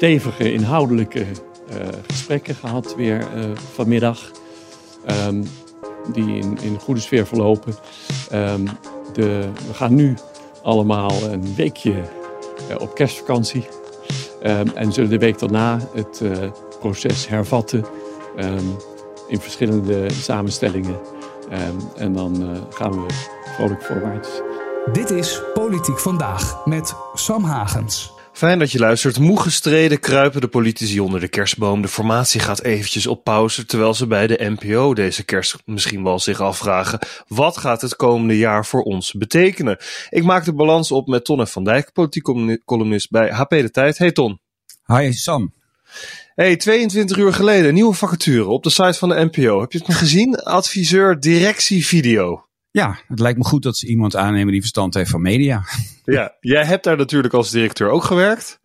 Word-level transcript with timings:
stevige 0.00 0.52
inhoudelijke 0.52 1.26
gesprekken 2.06 2.54
gehad 2.54 2.94
weer 2.96 3.26
vanmiddag. 3.74 4.30
Um, 5.28 5.44
die 6.12 6.36
in, 6.36 6.58
in 6.62 6.78
goede 6.78 7.00
sfeer 7.00 7.26
verlopen. 7.26 7.74
Um, 8.32 8.64
de, 9.12 9.48
we 9.66 9.74
gaan 9.74 9.94
nu 9.94 10.14
allemaal 10.62 11.12
een 11.22 11.54
weekje 11.54 12.02
op 12.78 12.94
kerstvakantie. 12.94 13.68
Um, 14.42 14.68
en 14.74 14.92
zullen 14.92 15.10
de 15.10 15.18
week 15.18 15.38
daarna 15.38 15.78
het 15.94 16.22
proces 16.78 17.28
hervatten 17.28 17.84
in 19.28 19.40
verschillende 19.40 20.10
samenstellingen. 20.10 20.98
en 21.96 22.12
dan 22.12 22.58
gaan 22.70 22.92
we 22.92 23.06
vrolijk 23.56 23.82
voorwaarts. 23.82 24.28
Dit 24.92 25.10
is 25.10 25.42
Politiek 25.54 25.98
Vandaag 25.98 26.66
met 26.66 26.94
Sam 27.14 27.44
Hagens. 27.44 28.18
Fijn 28.32 28.58
dat 28.58 28.72
je 28.72 28.78
luistert. 28.78 29.18
Moe 29.18 29.40
gestreden 29.40 30.00
kruipen 30.00 30.40
de 30.40 30.48
politici 30.48 31.00
onder 31.00 31.20
de 31.20 31.28
kerstboom. 31.28 31.82
De 31.82 31.88
formatie 31.88 32.40
gaat 32.40 32.62
eventjes 32.62 33.06
op 33.06 33.24
pauze, 33.24 33.66
terwijl 33.66 33.94
ze 33.94 34.06
bij 34.06 34.26
de 34.26 34.56
NPO 34.58 34.94
deze 34.94 35.24
kerst 35.24 35.56
misschien 35.64 36.02
wel 36.02 36.18
zich 36.18 36.40
afvragen. 36.40 36.98
Wat 37.26 37.56
gaat 37.56 37.80
het 37.80 37.96
komende 37.96 38.38
jaar 38.38 38.66
voor 38.66 38.82
ons 38.82 39.12
betekenen? 39.12 39.78
Ik 40.10 40.24
maak 40.24 40.44
de 40.44 40.54
balans 40.54 40.92
op 40.92 41.08
met 41.08 41.24
Ton 41.24 41.46
van 41.46 41.64
Dijk, 41.64 41.92
politiek 41.92 42.24
columnist 42.64 43.10
bij 43.10 43.30
HP 43.30 43.50
De 43.50 43.70
Tijd. 43.70 43.98
Hey 43.98 44.12
Ton. 44.12 44.40
Hi 44.86 45.12
Sam. 45.12 45.52
Hey, 46.34 46.56
22 46.56 47.16
uur 47.16 47.32
geleden, 47.32 47.74
nieuwe 47.74 47.94
vacature 47.94 48.48
op 48.48 48.62
de 48.62 48.70
site 48.70 48.98
van 48.98 49.08
de 49.08 49.28
NPO. 49.30 49.60
Heb 49.60 49.72
je 49.72 49.78
het 49.78 49.94
gezien? 49.94 50.34
Adviseur 50.34 51.20
directie 51.20 51.86
video. 51.86 52.49
Ja, 52.70 52.98
het 53.08 53.20
lijkt 53.20 53.38
me 53.38 53.44
goed 53.44 53.62
dat 53.62 53.76
ze 53.76 53.86
iemand 53.86 54.16
aannemen 54.16 54.52
die 54.52 54.60
verstand 54.60 54.94
heeft 54.94 55.10
van 55.10 55.22
media. 55.22 55.62
Ja, 56.04 56.36
jij 56.40 56.64
hebt 56.64 56.84
daar 56.84 56.96
natuurlijk 56.96 57.34
als 57.34 57.50
directeur 57.50 57.88
ook 57.88 58.04
gewerkt. 58.04 58.60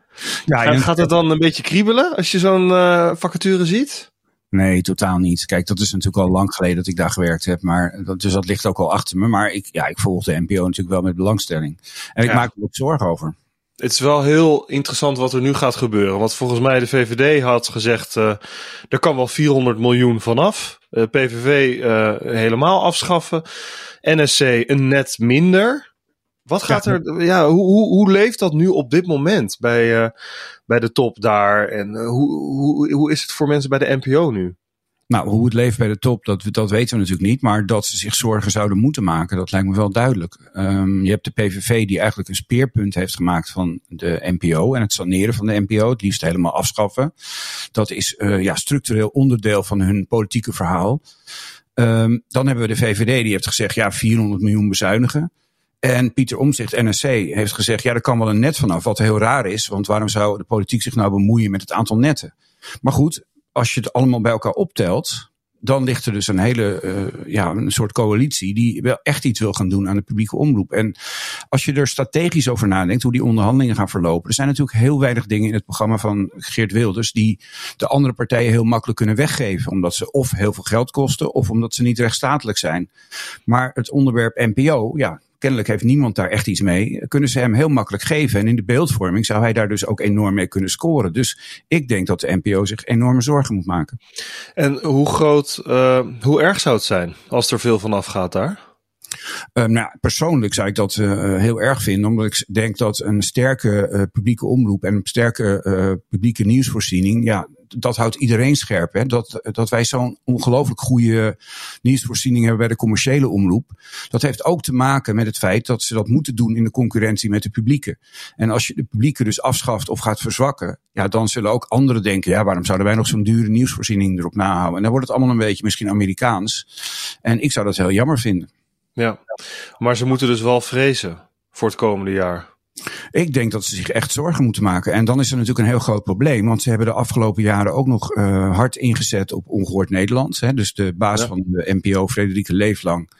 Ja, 0.45 0.63
en 0.63 0.79
gaat 0.79 0.97
het 0.97 1.09
dan 1.09 1.31
een 1.31 1.39
beetje 1.39 1.63
kriebelen 1.63 2.15
als 2.15 2.31
je 2.31 2.39
zo'n 2.39 2.67
uh, 2.67 3.11
vacature 3.15 3.65
ziet? 3.65 4.11
Nee, 4.49 4.81
totaal 4.81 5.17
niet. 5.17 5.45
Kijk, 5.45 5.67
dat 5.67 5.79
is 5.79 5.91
natuurlijk 5.91 6.23
al 6.23 6.31
lang 6.31 6.53
geleden 6.53 6.75
dat 6.75 6.87
ik 6.87 6.95
daar 6.95 7.09
gewerkt 7.09 7.45
heb. 7.45 7.61
Maar 7.61 8.03
dat, 8.03 8.19
dus 8.19 8.33
dat 8.33 8.45
ligt 8.45 8.65
ook 8.65 8.77
al 8.77 8.91
achter 8.91 9.17
me. 9.17 9.27
Maar 9.27 9.51
ik, 9.51 9.67
ja, 9.71 9.85
ik 9.87 9.99
volg 9.99 10.23
de 10.23 10.39
NPO 10.39 10.63
natuurlijk 10.63 10.89
wel 10.89 11.01
met 11.01 11.15
belangstelling. 11.15 11.79
En 12.13 12.23
ik 12.23 12.33
maak 12.33 12.55
er 12.55 12.63
ook 12.63 12.75
zorgen 12.75 13.07
over. 13.07 13.35
Het 13.75 13.91
is 13.91 13.99
wel 13.99 14.23
heel 14.23 14.65
interessant 14.65 15.17
wat 15.17 15.33
er 15.33 15.41
nu 15.41 15.53
gaat 15.53 15.75
gebeuren. 15.75 16.19
Want 16.19 16.33
volgens 16.33 16.59
mij 16.59 16.79
de 16.79 16.87
VVD 16.87 17.41
had 17.41 17.67
gezegd, 17.67 18.15
uh, 18.15 18.35
er 18.89 18.99
kan 18.99 19.15
wel 19.15 19.27
400 19.27 19.79
miljoen 19.79 20.21
vanaf. 20.21 20.79
Uh, 20.91 21.03
PVV 21.03 21.77
uh, 21.79 22.15
helemaal 22.21 22.83
afschaffen. 22.83 23.41
NSC 24.01 24.39
een 24.39 24.87
net 24.87 25.15
minder. 25.19 25.93
Wat 26.41 26.63
gaat 26.63 26.85
er, 26.85 27.23
ja, 27.23 27.47
hoe, 27.47 27.63
hoe, 27.63 27.87
hoe 27.87 28.11
leeft 28.11 28.39
dat 28.39 28.53
nu 28.53 28.67
op 28.67 28.89
dit 28.89 29.07
moment 29.07 29.57
bij, 29.59 30.13
bij 30.65 30.79
de 30.79 30.91
top 30.91 31.21
daar? 31.21 31.67
En 31.67 31.95
hoe, 31.95 32.31
hoe, 32.31 32.93
hoe 32.93 33.11
is 33.11 33.21
het 33.21 33.31
voor 33.31 33.47
mensen 33.47 33.69
bij 33.69 33.79
de 33.79 33.99
NPO 34.01 34.31
nu? 34.31 34.55
Nou, 35.07 35.29
hoe 35.29 35.45
het 35.45 35.53
leeft 35.53 35.77
bij 35.77 35.87
de 35.87 35.99
top, 35.99 36.25
dat, 36.25 36.43
dat 36.51 36.69
weten 36.69 36.93
we 36.93 37.01
natuurlijk 37.01 37.29
niet. 37.29 37.41
Maar 37.41 37.65
dat 37.65 37.85
ze 37.85 37.97
zich 37.97 38.15
zorgen 38.15 38.51
zouden 38.51 38.77
moeten 38.77 39.03
maken, 39.03 39.37
dat 39.37 39.51
lijkt 39.51 39.67
me 39.67 39.75
wel 39.75 39.91
duidelijk. 39.91 40.51
Um, 40.53 41.03
je 41.03 41.09
hebt 41.09 41.23
de 41.23 41.31
PVV 41.31 41.87
die 41.87 41.99
eigenlijk 41.99 42.29
een 42.29 42.35
speerpunt 42.35 42.95
heeft 42.95 43.15
gemaakt 43.15 43.51
van 43.51 43.79
de 43.87 44.35
NPO 44.39 44.73
en 44.73 44.81
het 44.81 44.93
saneren 44.93 45.33
van 45.33 45.45
de 45.45 45.65
NPO, 45.67 45.89
het 45.89 46.01
liefst 46.01 46.21
helemaal 46.21 46.53
afschaffen. 46.55 47.13
Dat 47.71 47.91
is 47.91 48.15
uh, 48.17 48.41
ja, 48.41 48.55
structureel 48.55 49.07
onderdeel 49.07 49.63
van 49.63 49.81
hun 49.81 50.07
politieke 50.07 50.53
verhaal. 50.53 51.01
Um, 51.73 52.23
dan 52.27 52.45
hebben 52.47 52.67
we 52.67 52.73
de 52.73 52.79
VVD 52.79 53.23
die 53.23 53.31
heeft 53.31 53.47
gezegd, 53.47 53.75
ja, 53.75 53.91
400 53.91 54.41
miljoen 54.41 54.69
bezuinigen. 54.69 55.31
En 55.79 56.13
Pieter 56.13 56.37
Omzicht, 56.37 56.81
NSC, 56.81 57.03
heeft 57.07 57.53
gezegd, 57.53 57.83
ja, 57.83 57.93
er 57.93 58.01
kan 58.01 58.19
wel 58.19 58.29
een 58.29 58.39
net 58.39 58.57
vanaf. 58.57 58.83
Wat 58.83 58.97
heel 58.97 59.19
raar 59.19 59.45
is, 59.45 59.67
want 59.67 59.87
waarom 59.87 60.07
zou 60.07 60.37
de 60.37 60.43
politiek 60.43 60.81
zich 60.81 60.95
nou 60.95 61.11
bemoeien 61.11 61.51
met 61.51 61.61
het 61.61 61.71
aantal 61.71 61.97
netten? 61.97 62.33
Maar 62.81 62.93
goed, 62.93 63.25
als 63.55 63.73
je 63.73 63.79
het 63.79 63.93
allemaal 63.93 64.21
bij 64.21 64.31
elkaar 64.31 64.51
optelt, 64.51 65.31
dan 65.59 65.83
ligt 65.83 66.05
er 66.05 66.13
dus 66.13 66.27
een 66.27 66.39
hele, 66.39 66.81
uh, 66.83 67.33
ja, 67.33 67.49
een 67.49 67.71
soort 67.71 67.91
coalitie 67.91 68.53
die 68.53 68.81
wel 68.81 68.99
echt 69.03 69.25
iets 69.25 69.39
wil 69.39 69.53
gaan 69.53 69.69
doen 69.69 69.89
aan 69.89 69.95
de 69.95 70.01
publieke 70.01 70.35
omroep. 70.35 70.71
En 70.71 70.95
als 71.49 71.65
je 71.65 71.73
er 71.73 71.87
strategisch 71.87 72.49
over 72.49 72.67
nadenkt, 72.67 73.03
hoe 73.03 73.11
die 73.11 73.23
onderhandelingen 73.23 73.75
gaan 73.75 73.89
verlopen. 73.89 74.29
Er 74.29 74.35
zijn 74.35 74.47
natuurlijk 74.47 74.77
heel 74.77 74.99
weinig 74.99 75.25
dingen 75.25 75.47
in 75.47 75.53
het 75.53 75.65
programma 75.65 75.97
van 75.97 76.31
Geert 76.35 76.71
Wilders 76.71 77.11
die 77.11 77.39
de 77.77 77.87
andere 77.87 78.13
partijen 78.13 78.51
heel 78.51 78.63
makkelijk 78.63 78.97
kunnen 78.97 79.15
weggeven. 79.15 79.71
Omdat 79.71 79.95
ze 79.95 80.11
of 80.11 80.31
heel 80.31 80.53
veel 80.53 80.63
geld 80.63 80.91
kosten 80.91 81.33
of 81.33 81.49
omdat 81.49 81.73
ze 81.73 81.83
niet 81.83 81.99
rechtsstatelijk 81.99 82.57
zijn. 82.57 82.89
Maar 83.45 83.71
het 83.73 83.91
onderwerp 83.91 84.35
NPO, 84.35 84.91
ja, 84.95 85.21
kennelijk 85.45 85.73
heeft 85.73 85.83
niemand 85.83 86.15
daar 86.15 86.29
echt 86.29 86.47
iets 86.47 86.61
mee, 86.61 87.07
kunnen 87.07 87.29
ze 87.29 87.39
hem 87.39 87.53
heel 87.53 87.67
makkelijk 87.67 88.03
geven. 88.03 88.39
En 88.39 88.47
in 88.47 88.55
de 88.55 88.63
beeldvorming 88.63 89.25
zou 89.25 89.41
hij 89.41 89.53
daar 89.53 89.67
dus 89.67 89.85
ook 89.85 89.99
enorm 89.99 90.33
mee 90.33 90.47
kunnen 90.47 90.69
scoren. 90.69 91.13
Dus 91.13 91.63
ik 91.67 91.87
denk 91.87 92.07
dat 92.07 92.19
de 92.19 92.39
NPO 92.43 92.65
zich 92.65 92.85
enorme 92.85 93.21
zorgen 93.21 93.55
moet 93.55 93.65
maken. 93.65 93.99
En 94.53 94.79
hoe 94.83 95.05
groot, 95.05 95.61
uh, 95.67 95.99
hoe 96.21 96.41
erg 96.41 96.59
zou 96.59 96.75
het 96.75 96.83
zijn 96.83 97.15
als 97.27 97.51
er 97.51 97.59
veel 97.59 97.79
vanaf 97.79 98.05
gaat 98.05 98.31
daar? 98.31 98.59
Uh, 99.53 99.65
nou, 99.65 99.89
persoonlijk 99.99 100.53
zou 100.53 100.67
ik 100.67 100.75
dat 100.75 100.95
uh, 100.95 101.37
heel 101.37 101.61
erg 101.61 101.81
vinden, 101.81 102.09
omdat 102.09 102.25
ik 102.25 102.45
denk 102.51 102.77
dat 102.77 102.99
een 102.99 103.21
sterke 103.21 103.89
uh, 103.91 104.01
publieke 104.11 104.45
omroep 104.45 104.83
en 104.83 104.95
een 104.95 105.01
sterke 105.03 106.01
publieke 106.09 106.43
nieuwsvoorziening, 106.43 107.23
ja, 107.23 107.47
dat 107.67 107.95
houdt 107.95 108.15
iedereen 108.15 108.55
scherp. 108.55 108.93
Hè? 108.93 109.05
Dat, 109.05 109.39
dat 109.51 109.69
wij 109.69 109.83
zo'n 109.83 110.17
ongelooflijk 110.23 110.79
goede 110.79 111.37
nieuwsvoorziening 111.81 112.43
hebben 112.43 112.59
bij 112.59 112.67
de 112.67 112.75
commerciële 112.75 113.29
omroep. 113.29 113.81
Dat 114.09 114.21
heeft 114.21 114.45
ook 114.45 114.61
te 114.61 114.73
maken 114.73 115.15
met 115.15 115.25
het 115.25 115.37
feit 115.37 115.65
dat 115.65 115.83
ze 115.83 115.93
dat 115.93 116.07
moeten 116.07 116.35
doen 116.35 116.55
in 116.55 116.63
de 116.63 116.71
concurrentie 116.71 117.29
met 117.29 117.43
de 117.43 117.49
publieke. 117.49 117.97
En 118.35 118.49
als 118.49 118.67
je 118.67 118.73
de 118.73 118.83
publieke 118.83 119.23
dus 119.23 119.41
afschaft 119.41 119.89
of 119.89 119.99
gaat 119.99 120.19
verzwakken, 120.19 120.79
ja, 120.91 121.07
dan 121.07 121.27
zullen 121.27 121.51
ook 121.51 121.65
anderen 121.65 122.03
denken, 122.03 122.31
ja, 122.31 122.43
waarom 122.43 122.65
zouden 122.65 122.87
wij 122.87 122.95
nog 122.95 123.07
zo'n 123.07 123.23
dure 123.23 123.49
nieuwsvoorziening 123.49 124.19
erop 124.19 124.35
nahouden? 124.35 124.75
En 124.75 124.81
dan 124.81 124.91
wordt 124.91 125.07
het 125.07 125.15
allemaal 125.15 125.33
een 125.33 125.45
beetje 125.45 125.63
misschien 125.63 125.89
Amerikaans. 125.89 126.67
En 127.21 127.41
ik 127.41 127.51
zou 127.51 127.65
dat 127.65 127.77
heel 127.77 127.91
jammer 127.91 128.19
vinden. 128.19 128.49
Ja, 128.95 129.19
maar 129.77 129.97
ze 129.97 130.05
moeten 130.05 130.27
dus 130.27 130.41
wel 130.41 130.61
vrezen 130.61 131.29
voor 131.51 131.67
het 131.67 131.77
komende 131.77 132.11
jaar. 132.11 132.53
Ik 133.11 133.33
denk 133.33 133.51
dat 133.51 133.63
ze 133.63 133.75
zich 133.75 133.89
echt 133.89 134.11
zorgen 134.11 134.43
moeten 134.43 134.63
maken. 134.63 134.93
En 134.93 135.05
dan 135.05 135.19
is 135.19 135.31
er 135.31 135.37
natuurlijk 135.37 135.65
een 135.65 135.71
heel 135.71 135.83
groot 135.83 136.03
probleem. 136.03 136.45
Want 136.45 136.61
ze 136.61 136.69
hebben 136.69 136.87
de 136.87 136.93
afgelopen 136.93 137.43
jaren 137.43 137.73
ook 137.73 137.87
nog 137.87 138.15
uh, 138.15 138.55
hard 138.55 138.75
ingezet 138.75 139.31
op 139.31 139.47
ongehoord 139.47 139.89
Nederlands. 139.89 140.39
Hè. 140.39 140.53
Dus 140.53 140.73
de 140.73 140.93
baas 140.95 141.21
ja. 141.21 141.27
van 141.27 141.43
de 141.47 141.79
NPO, 141.81 142.07
Frederike 142.07 142.53
Leeflang, 142.53 143.11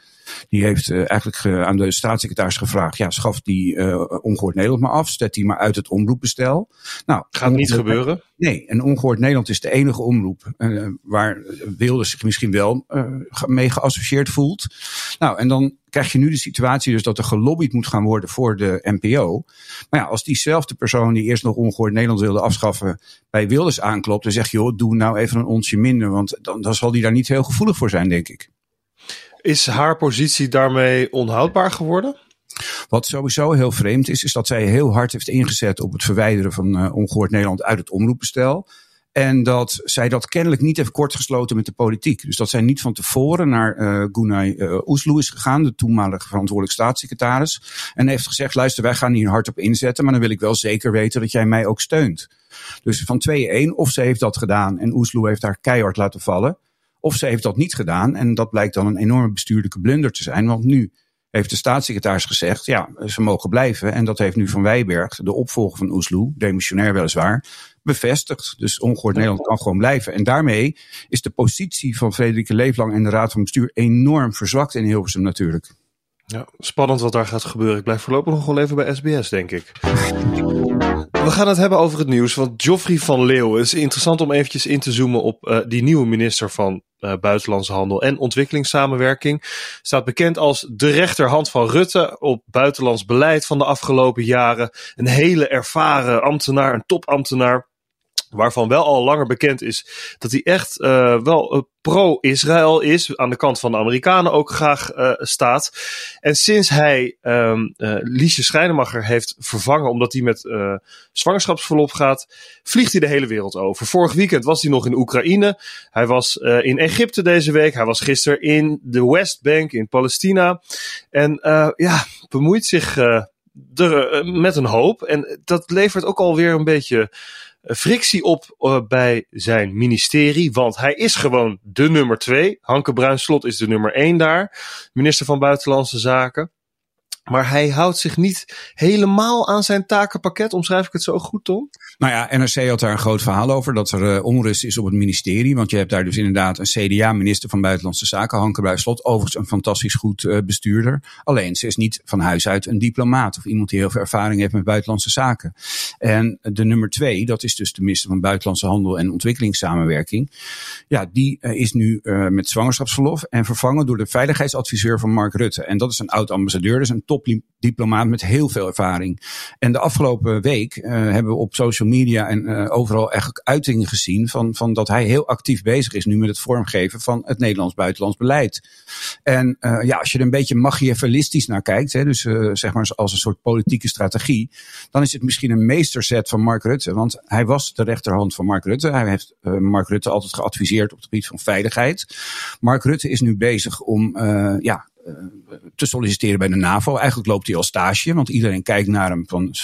die 0.50 0.64
heeft 0.64 0.90
uh, 0.90 0.98
eigenlijk 1.10 1.66
aan 1.66 1.78
de 1.78 1.92
staatssecretaris 1.92 2.58
gevraagd: 2.58 2.98
ja, 2.98 3.10
schaf 3.10 3.42
die 3.42 3.76
uh, 3.76 4.06
ongehoord 4.22 4.56
Nederland 4.56 4.82
maar 4.82 4.92
af, 4.92 5.10
zet 5.10 5.34
die 5.34 5.46
maar 5.46 5.58
uit 5.58 5.76
het 5.76 5.90
omroepbestel. 5.90 6.70
Nou, 7.06 7.24
gaat 7.30 7.52
niet 7.52 7.74
gebeuren. 7.74 8.22
Nee, 8.38 8.68
en 8.68 8.82
ongehoord 8.82 9.20
Nederland 9.20 9.50
is 9.50 9.60
de 9.60 9.72
enige 9.72 10.02
omroep 10.02 10.54
uh, 10.58 10.88
waar 11.02 11.38
Wilders 11.78 12.10
zich 12.10 12.24
misschien 12.24 12.52
wel 12.52 12.86
mee 13.46 13.70
geassocieerd 13.70 14.30
voelt. 14.30 14.68
Nou, 15.20 15.38
en 15.38 15.48
dan 15.48 15.78
krijg 15.96 16.12
je 16.12 16.18
nu 16.18 16.30
de 16.30 16.38
situatie 16.38 16.94
dus 16.94 17.04
dat 17.04 17.18
er 17.18 17.24
gelobbyd 17.24 17.74
moet 17.74 17.88
gaan 17.88 18.04
worden 18.04 18.30
voor 18.30 18.56
de 18.56 18.80
NPO. 18.82 19.44
Maar 19.90 20.00
ja, 20.00 20.06
als 20.06 20.24
diezelfde 20.24 20.76
persoon 20.76 21.14
die 21.14 21.24
eerst 21.24 21.44
nog 21.44 21.56
ongehoord 21.56 21.94
Nederland 21.94 22.20
wilde 22.20 22.42
afschaffen 22.42 23.00
bij 23.30 23.48
Wilders 23.48 23.82
aanklopt, 23.82 24.24
dan 24.24 24.32
zeg 24.32 24.52
je, 24.52 24.58
joh, 24.58 24.78
doe 24.78 24.96
nou 24.96 25.18
even 25.18 25.40
een 25.40 25.46
onsje 25.46 25.78
minder, 25.78 26.10
want 26.10 26.38
dan, 26.42 26.62
dan 26.62 26.76
zal 26.76 26.92
die 26.92 27.02
daar 27.02 27.12
niet 27.12 27.28
heel 27.28 27.44
gevoelig 27.44 27.78
voor 27.78 27.90
zijn, 27.90 28.10
denk 28.10 28.28
ik. 28.28 28.50
Is 29.46 29.68
haar 29.68 29.98
positie 29.98 30.48
daarmee 30.48 31.12
onhoudbaar 31.12 31.72
geworden? 31.72 32.18
Wat 32.90 33.06
sowieso 33.06 33.52
heel 33.52 33.72
vreemd 33.72 34.10
is, 34.10 34.24
is 34.24 34.34
dat 34.34 34.48
zij 34.48 34.66
heel 34.66 34.94
hard 34.94 35.12
heeft 35.12 35.28
ingezet 35.28 35.80
op 35.82 35.94
het 35.94 36.04
verwijderen 36.04 36.52
van 36.52 36.84
uh, 36.84 36.96
ongehoord 36.96 37.32
Nederland 37.32 37.64
uit 37.64 37.78
het 37.78 37.90
omroepbestel. 37.90 38.68
En 39.12 39.44
dat 39.44 39.82
zij 39.84 40.10
dat 40.10 40.28
kennelijk 40.28 40.62
niet 40.62 40.78
heeft 40.78 40.92
kortgesloten 40.92 41.56
met 41.56 41.66
de 41.66 41.72
politiek. 41.72 42.26
Dus 42.26 42.36
dat 42.36 42.50
zij 42.50 42.62
niet 42.62 42.82
van 42.82 42.94
tevoren 42.94 43.50
naar 43.50 43.78
uh, 43.78 44.08
Gunay 44.12 44.54
uh, 44.58 44.78
Oesloe 44.86 45.20
is 45.20 45.30
gegaan, 45.30 45.64
de 45.64 45.76
toenmalige 45.76 46.28
verantwoordelijk 46.28 46.74
staatssecretaris. 46.74 47.62
En 47.94 48.08
heeft 48.08 48.28
gezegd, 48.28 48.56
luister, 48.56 48.84
wij 48.84 48.96
gaan 48.96 49.14
hier 49.14 49.30
hard 49.30 49.48
op 49.48 49.60
inzetten, 49.60 50.04
maar 50.04 50.14
dan 50.14 50.22
wil 50.22 50.32
ik 50.32 50.40
wel 50.40 50.56
zeker 50.56 50.92
weten 50.92 51.22
dat 51.22 51.32
jij 51.32 51.46
mij 51.46 51.66
ook 51.66 51.82
steunt. 51.82 52.28
Dus 52.84 53.04
van 53.04 53.22
2-1, 53.30 53.76
of 53.76 53.90
ze 53.90 54.02
heeft 54.02 54.20
dat 54.20 54.38
gedaan 54.38 54.80
en 54.80 54.94
Oesloe 54.94 55.28
heeft 55.28 55.42
haar 55.42 55.58
keihard 55.62 55.98
laten 55.98 56.20
vallen. 56.20 56.58
Of 57.06 57.16
ze 57.16 57.26
heeft 57.26 57.44
dat 57.44 57.58
niet 57.58 57.76
gedaan 57.76 58.16
en 58.16 58.34
dat 58.34 58.50
blijkt 58.50 58.74
dan 58.74 58.88
een 58.88 58.98
enorme 58.98 59.32
bestuurlijke 59.32 59.80
blunder 59.80 60.12
te 60.12 60.24
zijn. 60.24 60.46
Want 60.46 60.64
nu 60.64 60.92
heeft 61.30 61.50
de 61.50 61.56
staatssecretaris 61.56 62.26
gezegd, 62.26 62.66
ja, 62.66 62.90
ze 63.06 63.22
mogen 63.22 63.50
blijven. 63.50 63.94
En 63.94 64.06
dat 64.06 64.18
heeft 64.18 64.36
nu 64.36 64.48
Van 64.48 64.62
Wijberg, 64.62 65.16
de 65.16 65.34
opvolger 65.34 65.78
van 65.78 65.92
Oesloe, 65.92 66.34
demissionair 66.36 66.94
weliswaar, 66.94 67.46
bevestigd. 67.84 68.56
Dus 68.58 68.80
ongehoord 68.80 69.16
Nederland 69.16 69.48
kan 69.48 69.58
gewoon 69.58 69.78
blijven. 69.78 70.14
En 70.14 70.24
daarmee 70.24 70.78
is 71.08 71.22
de 71.22 71.30
positie 71.30 71.98
van 71.98 72.14
Frederike 72.14 72.54
Leeflang 72.54 72.94
en 72.94 73.04
de 73.04 73.10
Raad 73.10 73.32
van 73.32 73.42
Bestuur 73.42 73.72
enorm 73.74 74.34
verzwakt 74.34 74.76
in 74.76 74.84
Hilversum 74.84 75.22
natuurlijk. 75.22 75.74
Ja, 76.26 76.48
spannend 76.58 77.02
wat 77.02 77.12
daar 77.12 77.28
gaat 77.28 77.44
gebeuren. 77.44 77.78
Ik 77.78 77.84
blijf 77.84 78.02
voorlopig 78.02 78.34
nog 78.34 78.46
wel 78.46 78.60
even 78.60 78.76
bij 78.76 78.96
SBS, 78.96 79.30
denk 79.30 79.52
ik. 79.52 79.72
We 81.12 81.32
gaan 81.32 81.48
het 81.48 81.58
hebben 81.58 81.80
over 81.80 82.00
het 82.00 82.08
nieuws, 82.08 82.34
want 82.34 82.64
Joffrey 82.64 82.98
van 82.98 83.26
Leeuwen 83.26 83.62
is 83.62 83.74
interessant 83.74 84.22
om 84.22 84.32
eventjes 84.32 84.66
in 84.66 84.80
te 84.80 84.92
zoomen 84.92 85.24
op 85.24 85.48
uh, 85.48 85.60
die 85.68 85.84
nieuwe 85.84 86.06
minister 86.06 86.50
van 86.50 86.82
uh, 87.06 87.14
Buitenlandse 87.20 87.74
Handel 87.74 88.02
en 88.02 88.18
Ontwikkelingssamenwerking. 88.18 89.44
Staat 89.82 90.06
bekend 90.06 90.38
als 90.38 90.68
de 90.72 90.92
rechterhand 90.92 91.50
van 91.50 91.70
Rutte 91.70 92.16
op 92.20 92.44
buitenlands 92.46 93.06
beleid 93.06 93.46
van 93.46 93.58
de 93.58 93.66
afgelopen 93.66 94.24
jaren. 94.24 94.70
Een 94.96 95.08
hele 95.08 95.48
ervaren 95.48 96.22
ambtenaar, 96.22 96.74
een 96.74 96.84
topambtenaar. 96.86 97.68
Waarvan 98.36 98.68
wel 98.68 98.86
al 98.86 99.04
langer 99.04 99.26
bekend 99.26 99.62
is 99.62 99.88
dat 100.18 100.32
hij 100.32 100.42
echt 100.44 100.80
uh, 100.80 101.22
wel 101.22 101.56
uh, 101.56 101.62
pro-Israël 101.82 102.82
is, 102.82 103.18
aan 103.18 103.30
de 103.30 103.36
kant 103.36 103.60
van 103.60 103.72
de 103.72 103.78
Amerikanen 103.78 104.32
ook 104.32 104.52
graag 104.52 104.96
uh, 104.96 105.12
staat. 105.16 105.72
En 106.20 106.36
sinds 106.36 106.70
hij 106.70 107.18
um, 107.22 107.74
Liesje 108.02 108.44
Schrijnemacher 108.44 109.06
heeft 109.06 109.36
vervangen, 109.40 109.90
omdat 109.90 110.14
hij 110.14 110.22
met 110.22 110.50
zwangerschapsverlof 111.12 111.92
gaat, 111.92 112.28
vliegt 112.64 112.92
hij 112.92 113.02
de 113.02 113.08
hele 113.08 113.28
wereld 113.28 113.56
over. 113.56 113.86
Vorig 113.86 114.14
weekend 114.14 114.44
was 114.44 114.62
hij 114.62 114.72
nog 114.72 114.86
in 114.86 114.96
Oekraïne, 114.96 115.60
hij 115.90 116.08
was 116.08 116.36
in 116.62 116.80
Egypte 116.80 117.22
deze 117.22 117.52
week, 117.52 117.74
hij 117.74 117.86
was 117.86 118.00
gisteren 118.00 118.42
in 118.42 118.80
de 118.82 119.06
Westbank 119.06 119.72
in 119.72 119.88
Palestina. 119.88 120.62
En 121.10 121.40
ja, 121.76 122.06
bemoeit 122.30 122.66
zich 122.66 122.98
er, 122.98 124.26
met 124.26 124.56
een 124.56 124.66
hoop. 124.66 125.02
En 125.02 125.40
dat 125.46 125.72
levert 125.72 126.06
ook 126.06 126.20
alweer 126.20 126.54
een 126.54 126.64
beetje 126.64 127.12
frictie 127.66 128.24
op 128.24 128.56
uh, 128.60 128.80
bij 128.88 129.26
zijn 129.30 129.78
ministerie. 129.78 130.52
Want 130.52 130.78
hij 130.78 130.94
is 130.94 131.16
gewoon 131.16 131.60
de 131.62 131.90
nummer 131.90 132.18
twee. 132.18 132.58
Hanke 132.62 132.94
Bruinslot 132.94 133.46
is 133.46 133.58
de 133.58 133.68
nummer 133.68 133.94
één 133.94 134.18
daar. 134.18 134.58
Minister 134.94 135.26
van 135.26 135.40
Buitenlandse 135.40 136.00
Zaken. 136.00 136.52
Maar 137.32 137.50
hij 137.50 137.70
houdt 137.70 137.98
zich 137.98 138.18
niet 138.18 138.72
helemaal 138.74 139.48
aan 139.48 139.64
zijn 139.64 139.86
takenpakket. 139.86 140.54
Omschrijf 140.54 140.86
ik 140.86 140.94
het 140.94 141.04
zo 141.04 141.20
goed, 141.20 141.44
Tom? 141.44 141.70
Nou 141.98 142.14
ja, 142.14 142.38
NRC 142.38 142.70
had 142.70 142.80
daar 142.80 142.92
een 142.92 142.98
groot 142.98 143.22
verhaal 143.22 143.52
over. 143.52 143.74
Dat 143.74 143.92
er 143.92 144.16
uh, 144.16 144.24
onrust 144.24 144.64
is 144.64 144.78
op 144.78 144.86
het 144.86 144.94
ministerie. 144.94 145.56
Want 145.56 145.70
je 145.70 145.78
hebt 145.78 145.90
daar 145.90 146.04
dus 146.04 146.18
inderdaad 146.18 146.60
een 146.60 146.66
CDA-minister 146.66 147.50
van 147.50 147.62
Buitenlandse 147.62 148.06
Zaken, 148.06 148.38
Hanke 148.38 148.62
Bruislot. 148.62 149.06
Overigens 149.06 149.36
een 149.36 149.48
fantastisch 149.48 149.94
goed 149.94 150.24
uh, 150.24 150.38
bestuurder. 150.46 151.04
Alleen 151.24 151.56
ze 151.56 151.68
is 151.68 151.76
niet 151.76 152.02
van 152.04 152.20
huis 152.20 152.48
uit 152.48 152.66
een 152.66 152.80
diplomaat. 152.80 153.38
Of 153.38 153.46
iemand 153.46 153.70
die 153.70 153.80
heel 153.80 153.90
veel 153.90 154.02
ervaring 154.02 154.40
heeft 154.42 154.54
met 154.54 154.64
buitenlandse 154.64 155.10
zaken. 155.10 155.54
En 155.98 156.40
de 156.42 156.66
nummer 156.66 156.90
twee, 156.90 157.26
dat 157.26 157.44
is 157.44 157.56
dus 157.56 157.74
de 157.74 157.82
minister 157.82 158.10
van 158.10 158.20
Buitenlandse 158.20 158.68
Handel 158.68 159.00
en 159.00 159.12
Ontwikkelingssamenwerking. 159.12 160.32
Ja, 160.88 161.10
die 161.12 161.38
uh, 161.42 161.52
is 161.52 161.72
nu 161.72 162.00
met 162.30 162.50
zwangerschapsverlof. 162.50 163.24
En 163.24 163.46
vervangen 163.46 163.86
door 163.86 163.98
de 163.98 164.06
veiligheidsadviseur 164.06 165.00
van 165.00 165.14
Mark 165.14 165.34
Rutte. 165.34 165.64
En 165.64 165.78
dat 165.78 165.92
is 165.92 166.00
een 166.00 166.10
oud 166.10 166.32
ambassadeur. 166.32 166.80
Dus 166.80 166.90
een 166.90 167.06
topdiplomaat 167.66 168.08
met 168.08 168.22
heel 168.22 168.50
veel 168.50 168.68
ervaring. 168.68 169.22
En 169.60 169.72
de 169.72 169.80
afgelopen 169.80 170.42
week 170.42 170.76
uh, 170.76 170.92
hebben 170.92 171.32
we 171.32 171.38
op 171.38 171.56
social 171.56 171.90
media 171.90 172.28
en 172.28 172.50
uh, 172.50 172.72
overal 172.72 173.12
eigenlijk 173.12 173.48
uitingen 173.48 173.88
gezien 173.88 174.28
van, 174.28 174.56
van 174.56 174.74
dat 174.74 174.88
hij 174.88 175.06
heel 175.06 175.28
actief 175.28 175.62
bezig 175.62 175.94
is 175.94 176.06
nu 176.06 176.18
met 176.18 176.30
het 176.30 176.40
vormgeven 176.40 177.00
van 177.00 177.22
het 177.26 177.40
Nederlands 177.40 177.74
buitenlands 177.74 178.18
beleid. 178.18 178.70
En 179.24 179.58
uh, 179.60 179.84
ja, 179.84 179.98
als 179.98 180.12
je 180.12 180.18
er 180.18 180.24
een 180.24 180.30
beetje 180.30 180.56
machiavellistisch 180.56 181.48
naar 181.48 181.62
kijkt, 181.62 181.94
hè, 181.94 182.04
dus 182.04 182.22
zeg 182.54 182.74
maar 182.74 182.92
als 182.96 183.12
een 183.12 183.18
soort 183.18 183.42
politieke 183.42 183.88
strategie, 183.88 184.52
dan 184.92 185.02
is 185.02 185.14
het 185.14 185.24
misschien 185.24 185.52
een 185.52 185.66
meesterzet 185.66 186.30
van 186.30 186.42
Mark 186.42 186.64
Rutte. 186.64 186.94
Want 186.94 187.22
hij 187.26 187.46
was 187.46 187.74
de 187.74 187.84
rechterhand 187.84 188.36
van 188.36 188.46
Mark 188.46 188.66
Rutte. 188.66 188.92
Hij 188.92 189.10
heeft 189.10 189.36
Mark 189.42 189.88
Rutte 189.88 190.10
altijd 190.10 190.36
geadviseerd 190.36 190.92
op 190.92 190.98
het 190.98 191.04
gebied 191.04 191.28
van 191.28 191.40
veiligheid. 191.40 192.18
Mark 192.60 192.84
Rutte 192.84 193.10
is 193.10 193.22
nu 193.22 193.38
bezig 193.38 193.82
om 193.82 194.18
ja, 194.60 194.90
te 195.76 195.86
solliciteren 195.86 196.40
bij 196.40 196.48
de 196.48 196.56
NAVO. 196.56 196.98
Eigenlijk 196.98 197.28
loopt 197.28 197.48
hij 197.48 197.56
al 197.56 197.64
stage, 197.64 198.14
want 198.14 198.30
iedereen 198.30 198.64
kijkt 198.64 198.88
naar 198.88 199.10
hem 199.10 199.24
van, 199.28 199.56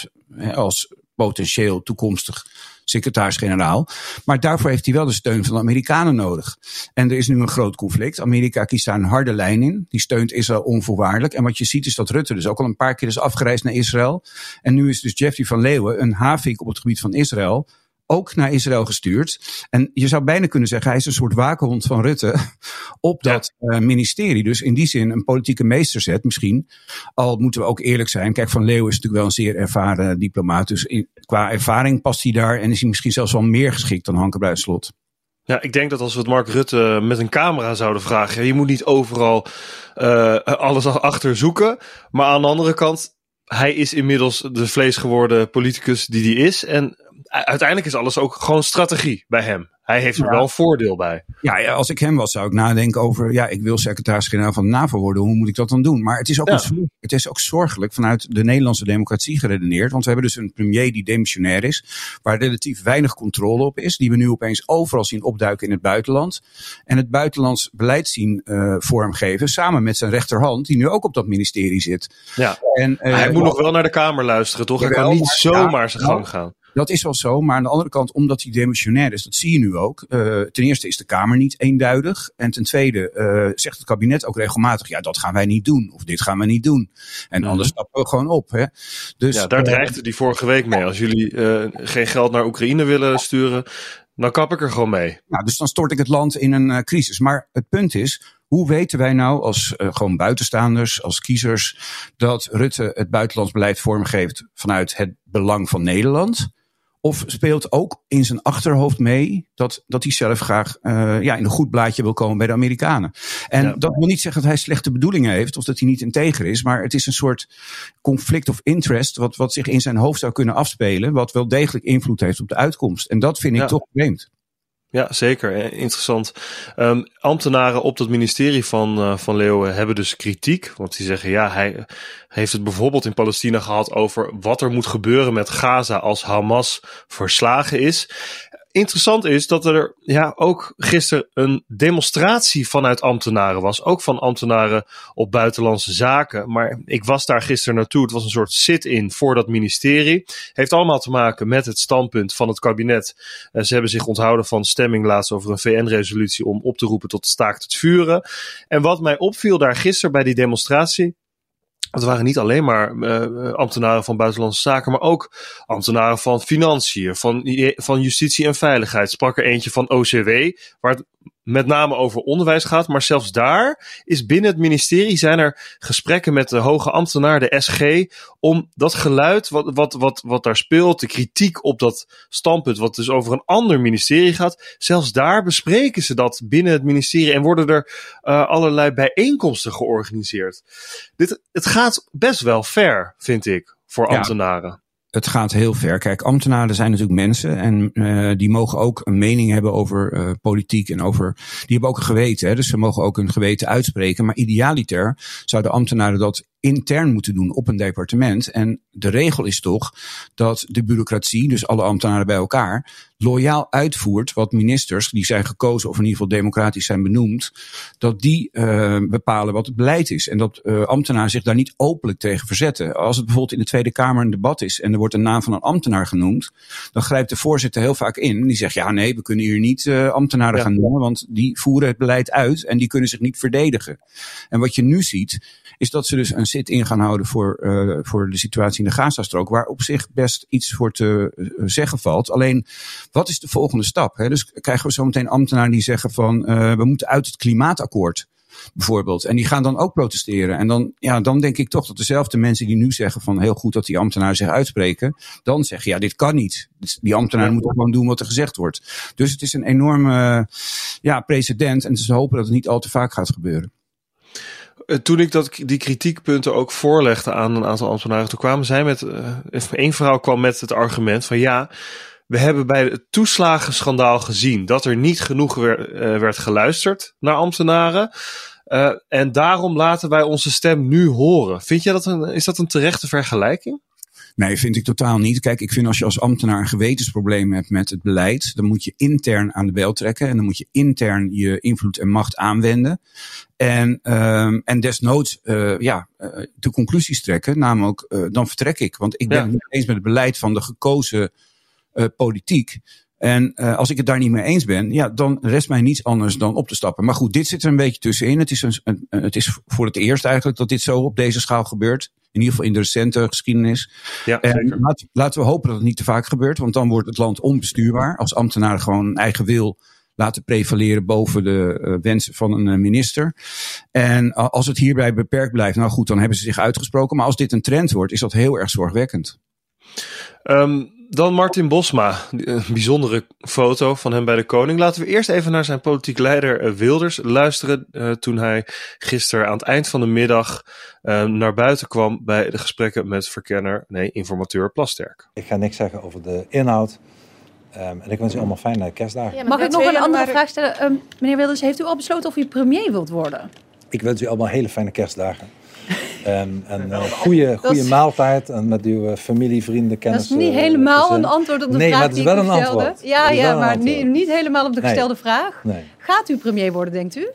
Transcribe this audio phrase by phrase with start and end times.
[0.54, 2.46] als potentieel toekomstig
[2.92, 3.88] secretaris-generaal.
[4.26, 6.58] Maar daarvoor heeft hij wel de steun van de Amerikanen nodig.
[6.94, 8.20] En er is nu een groot conflict.
[8.20, 9.86] Amerika kiest daar een harde lijn in.
[9.90, 11.34] Die steunt Israël onvoorwaardelijk.
[11.34, 13.64] En wat je ziet is dat Rutte dus ook al een paar keer is afgereisd
[13.64, 14.24] naar Israël.
[14.62, 17.68] En nu is dus Jeffrey van Leeuwen, een havik op het gebied van Israël,
[18.12, 19.66] ook naar Israël gestuurd.
[19.70, 22.36] En je zou bijna kunnen zeggen, hij is een soort waakhond van Rutte
[23.00, 23.78] op dat ja.
[23.78, 24.44] uh, ministerie.
[24.44, 26.68] Dus in die zin een politieke meesterzet misschien.
[27.14, 28.34] Al moeten we ook eerlijk zijn.
[28.34, 30.68] Kijk, Van Leeuwen is natuurlijk wel een zeer ervaren diplomaat.
[30.68, 34.06] Dus in, qua ervaring past hij daar en is hij misschien zelfs wel meer geschikt
[34.06, 34.92] dan Hanke Bruinslot.
[35.44, 38.54] Ja, ik denk dat als we het Mark Rutte met een camera zouden vragen, je
[38.54, 39.46] moet niet overal
[39.96, 41.78] uh, alles achter zoeken.
[42.12, 43.20] Maar aan de andere kant,
[43.56, 46.66] hij is inmiddels de vleesgeworden politicus die hij is.
[46.66, 49.70] En uiteindelijk is alles ook gewoon strategie bij hem.
[49.92, 50.32] Hij heeft er ja.
[50.32, 51.24] wel voordeel bij.
[51.42, 53.34] Ja, als ik hem was, zou ik nadenken over.
[53.34, 55.24] Ja, ik wil secretaris-generaal van de NAVO worden.
[55.24, 56.04] Hoe moet ik dat dan doen?
[56.04, 56.62] Maar het is, ook ja.
[56.70, 59.92] een, het is ook zorgelijk vanuit de Nederlandse democratie geredeneerd.
[59.92, 61.86] Want we hebben dus een premier die demissionair is.
[62.22, 63.98] Waar relatief weinig controle op is.
[63.98, 66.42] Die we nu opeens overal zien opduiken in het buitenland.
[66.86, 69.48] En het buitenlands beleid zien uh, vormgeven.
[69.48, 72.16] Samen met zijn rechterhand, die nu ook op dat ministerie zit.
[72.36, 72.58] Ja.
[72.74, 74.82] En, uh, hij moet nog wel naar de Kamer luisteren, toch?
[74.82, 76.54] Hij kan niet zomaar zijn gang gaan.
[76.74, 79.52] Dat is wel zo, maar aan de andere kant, omdat hij demissionair is, dat zie
[79.52, 80.06] je nu ook.
[80.10, 82.30] Uh, ten eerste is de Kamer niet eenduidig.
[82.36, 85.92] En ten tweede uh, zegt het kabinet ook regelmatig, ja, dat gaan wij niet doen.
[85.94, 86.92] Of dit gaan we niet doen.
[87.30, 87.74] En anders mm.
[87.74, 88.50] stappen we gewoon op.
[88.50, 88.66] Hè.
[89.18, 90.86] Dus, ja, daar dreigde die vorige week mee.
[90.86, 93.64] Als jullie uh, geen geld naar Oekraïne willen sturen,
[94.16, 95.20] dan kap ik er gewoon mee.
[95.28, 97.20] Nou, dus dan stort ik het land in een crisis.
[97.20, 101.80] Maar het punt is, hoe weten wij nou als uh, gewoon buitenstaanders, als kiezers,
[102.18, 106.50] dat Rutte het buitenlands beleid vormgeeft vanuit het belang van Nederland?
[107.02, 111.44] Of speelt ook in zijn achterhoofd mee dat, dat hij zelf graag uh, ja, in
[111.44, 113.12] een goed blaadje wil komen bij de Amerikanen.
[113.48, 113.76] En ja.
[113.78, 116.64] dat wil niet zeggen dat hij slechte bedoelingen heeft of dat hij niet integer is.
[116.64, 117.50] Maar het is een soort
[118.02, 121.14] conflict of interest wat, wat zich in zijn hoofd zou kunnen afspelen.
[121.14, 123.08] Wat wel degelijk invloed heeft op de uitkomst.
[123.08, 123.68] En dat vind ik ja.
[123.68, 124.30] toch vreemd.
[124.92, 125.74] Ja, zeker.
[125.74, 126.34] Interessant.
[126.78, 130.72] Um, ambtenaren op dat ministerie van, uh, van Leeuwen hebben dus kritiek.
[130.76, 131.86] Want die zeggen, ja, hij
[132.28, 136.80] heeft het bijvoorbeeld in Palestina gehad over wat er moet gebeuren met Gaza als Hamas
[137.08, 138.10] verslagen is
[138.72, 143.84] interessant is dat er ja, ook gisteren een demonstratie vanuit ambtenaren was.
[143.84, 146.52] Ook van ambtenaren op buitenlandse zaken.
[146.52, 148.02] Maar ik was daar gisteren naartoe.
[148.02, 150.26] Het was een soort sit-in voor dat ministerie.
[150.54, 153.16] Heeft allemaal te maken met het standpunt van het kabinet.
[153.52, 157.10] Uh, ze hebben zich onthouden van stemming laatst over een VN-resolutie om op te roepen
[157.10, 158.30] tot staakt het vuren.
[158.68, 161.16] En wat mij opviel daar gisteren bij die demonstratie
[161.92, 165.34] het waren niet alleen maar uh, ambtenaren van buitenlandse zaken, maar ook
[165.66, 167.42] ambtenaren van financiën, van,
[167.76, 169.10] van justitie en veiligheid.
[169.10, 170.30] Sprak er eentje van OCW,
[170.80, 171.02] waar
[171.52, 172.88] met name over onderwijs gaat.
[172.88, 177.56] Maar zelfs daar is binnen het ministerie zijn er gesprekken met de hoge ambtenaar, de
[177.58, 178.06] SG,
[178.40, 182.96] om dat geluid wat, wat, wat, wat daar speelt, de kritiek op dat standpunt, wat
[182.96, 184.76] dus over een ander ministerie gaat.
[184.78, 187.92] Zelfs daar bespreken ze dat binnen het ministerie en worden er
[188.24, 190.64] uh, allerlei bijeenkomsten georganiseerd.
[191.16, 194.84] Dit, het gaat best wel ver, vind ik, voor ambtenaren.
[195.12, 195.98] Het gaat heel ver.
[195.98, 200.32] Kijk, ambtenaren zijn natuurlijk mensen en uh, die mogen ook een mening hebben over uh,
[200.42, 201.34] politiek en over.
[201.36, 204.26] Die hebben ook een geweten, hè, dus ze mogen ook hun geweten uitspreken.
[204.26, 208.52] Maar idealiter zouden ambtenaren dat intern moeten doen op een departement.
[208.52, 209.94] En de regel is toch
[210.34, 215.90] dat de bureaucratie, dus alle ambtenaren bij elkaar, loyaal uitvoert wat ministers, die zijn gekozen
[215.90, 217.52] of in ieder geval democratisch zijn benoemd,
[217.98, 220.28] dat die uh, bepalen wat het beleid is.
[220.28, 222.96] En dat uh, ambtenaren zich daar niet openlijk tegen verzetten.
[222.96, 225.44] Als het bijvoorbeeld in de Tweede Kamer een debat is en er wordt een naam
[225.44, 226.52] van een ambtenaar genoemd,
[226.92, 228.48] dan grijpt de voorzitter heel vaak in.
[228.48, 230.64] Die zegt, ja nee, we kunnen hier niet uh, ambtenaren ja.
[230.64, 234.00] gaan noemen, want die voeren het beleid uit en die kunnen zich niet verdedigen.
[234.50, 235.40] En wat je nu ziet,
[235.78, 238.90] is dat ze dus een zit in gaan houden voor, uh, voor de situatie in
[238.90, 241.34] de Gazastrook, waar op zich best iets voor te
[241.66, 242.32] zeggen valt.
[242.32, 242.66] Alleen,
[243.12, 244.18] wat is de volgende stap?
[244.18, 244.30] Hè?
[244.30, 248.28] Dus krijgen we zometeen ambtenaren die zeggen van, uh, we moeten uit het klimaatakkoord
[248.74, 249.26] bijvoorbeeld.
[249.26, 250.58] En die gaan dan ook protesteren.
[250.58, 253.54] En dan, ja, dan denk ik toch dat dezelfde mensen die nu zeggen van heel
[253.54, 256.70] goed dat die ambtenaren zich uitspreken, dan zeggen ja, dit kan niet.
[256.80, 259.12] Dus die ambtenaren moeten gewoon doen wat er gezegd wordt.
[259.16, 260.48] Dus het is een enorme
[261.02, 263.72] ja, precedent en te hopen dat het niet al te vaak gaat gebeuren.
[264.86, 268.84] Eh, toen ik dat, die kritiekpunten ook voorlegde aan een aantal ambtenaren, toen kwamen zij
[268.84, 269.36] met, uh,
[269.72, 271.70] één vrouw kwam met het argument van ja,
[272.32, 277.36] we hebben bij het toeslagenschandaal gezien dat er niet genoeg werd, uh, werd geluisterd naar
[277.36, 278.12] ambtenaren.
[278.68, 281.62] Uh, en daarom laten wij onze stem nu horen.
[281.62, 283.82] Vind jij dat een, is dat een terechte vergelijking?
[284.36, 285.40] Nee, vind ik totaal niet.
[285.40, 288.84] Kijk, ik vind als je als ambtenaar een gewetensprobleem hebt met het beleid, dan moet
[288.84, 292.36] je intern aan de bel trekken en dan moet je intern je invloed en macht
[292.36, 293.02] aanwenden.
[293.58, 298.96] En, um, en desnoods uh, ja, uh, de conclusies trekken, namelijk uh, dan vertrek ik.
[298.96, 299.44] Want ik ben ja.
[299.44, 301.32] het niet eens met het beleid van de gekozen
[302.16, 302.80] politiek.
[303.18, 306.04] En uh, als ik het daar niet mee eens ben, ja, dan rest mij niets
[306.04, 307.06] anders dan op te stappen.
[307.06, 308.40] Maar goed, dit zit er een beetje tussenin.
[308.40, 311.40] Het is, een, een, het is voor het eerst eigenlijk dat dit zo op deze
[311.40, 312.12] schaal gebeurt.
[312.32, 313.92] In ieder geval in de recente geschiedenis.
[314.26, 317.08] Ja, en laat, laten we hopen dat het niet te vaak gebeurt, want dan wordt
[317.08, 318.18] het land onbestuurbaar.
[318.18, 319.80] Als ambtenaren gewoon eigen wil
[320.16, 323.36] laten prevaleren boven de uh, wensen van een minister.
[323.92, 327.18] En als het hierbij beperkt blijft, nou goed, dan hebben ze zich uitgesproken.
[327.18, 329.40] Maar als dit een trend wordt, is dat heel erg zorgwekkend.
[330.44, 334.80] Um, dan Martin Bosma, een bijzondere foto van hem bij de koning.
[334.80, 337.88] Laten we eerst even naar zijn politiek leider Wilders luisteren.
[337.92, 338.64] Uh, toen hij
[338.98, 340.66] gisteren aan het eind van de middag
[341.04, 345.28] uh, naar buiten kwam bij de gesprekken met verkenner, nee, informateur Plasterk.
[345.34, 347.00] Ik ga niks zeggen over de inhoud.
[347.78, 349.38] Um, en ik wens u allemaal fijne kerstdagen.
[349.38, 350.84] Ja, Mag ik nog een andere vraag stellen?
[350.84, 353.52] Um, meneer Wilders, heeft u al besloten of u premier wilt worden?
[353.90, 355.48] Ik wens u allemaal hele fijne kerstdagen.
[356.24, 357.88] En uh, goede, goede is...
[357.88, 360.38] maaltijd en met uw familie, vrienden, kennissen.
[360.38, 361.24] Dat is niet helemaal gezin.
[361.24, 363.02] een antwoord op de nee, vraag maar het is wel die een antwoord.
[363.04, 365.22] Ja, ja maar niet, niet, helemaal op de gestelde nee.
[365.22, 365.64] vraag.
[365.64, 365.84] Nee.
[365.98, 367.30] Gaat u premier worden, denkt u?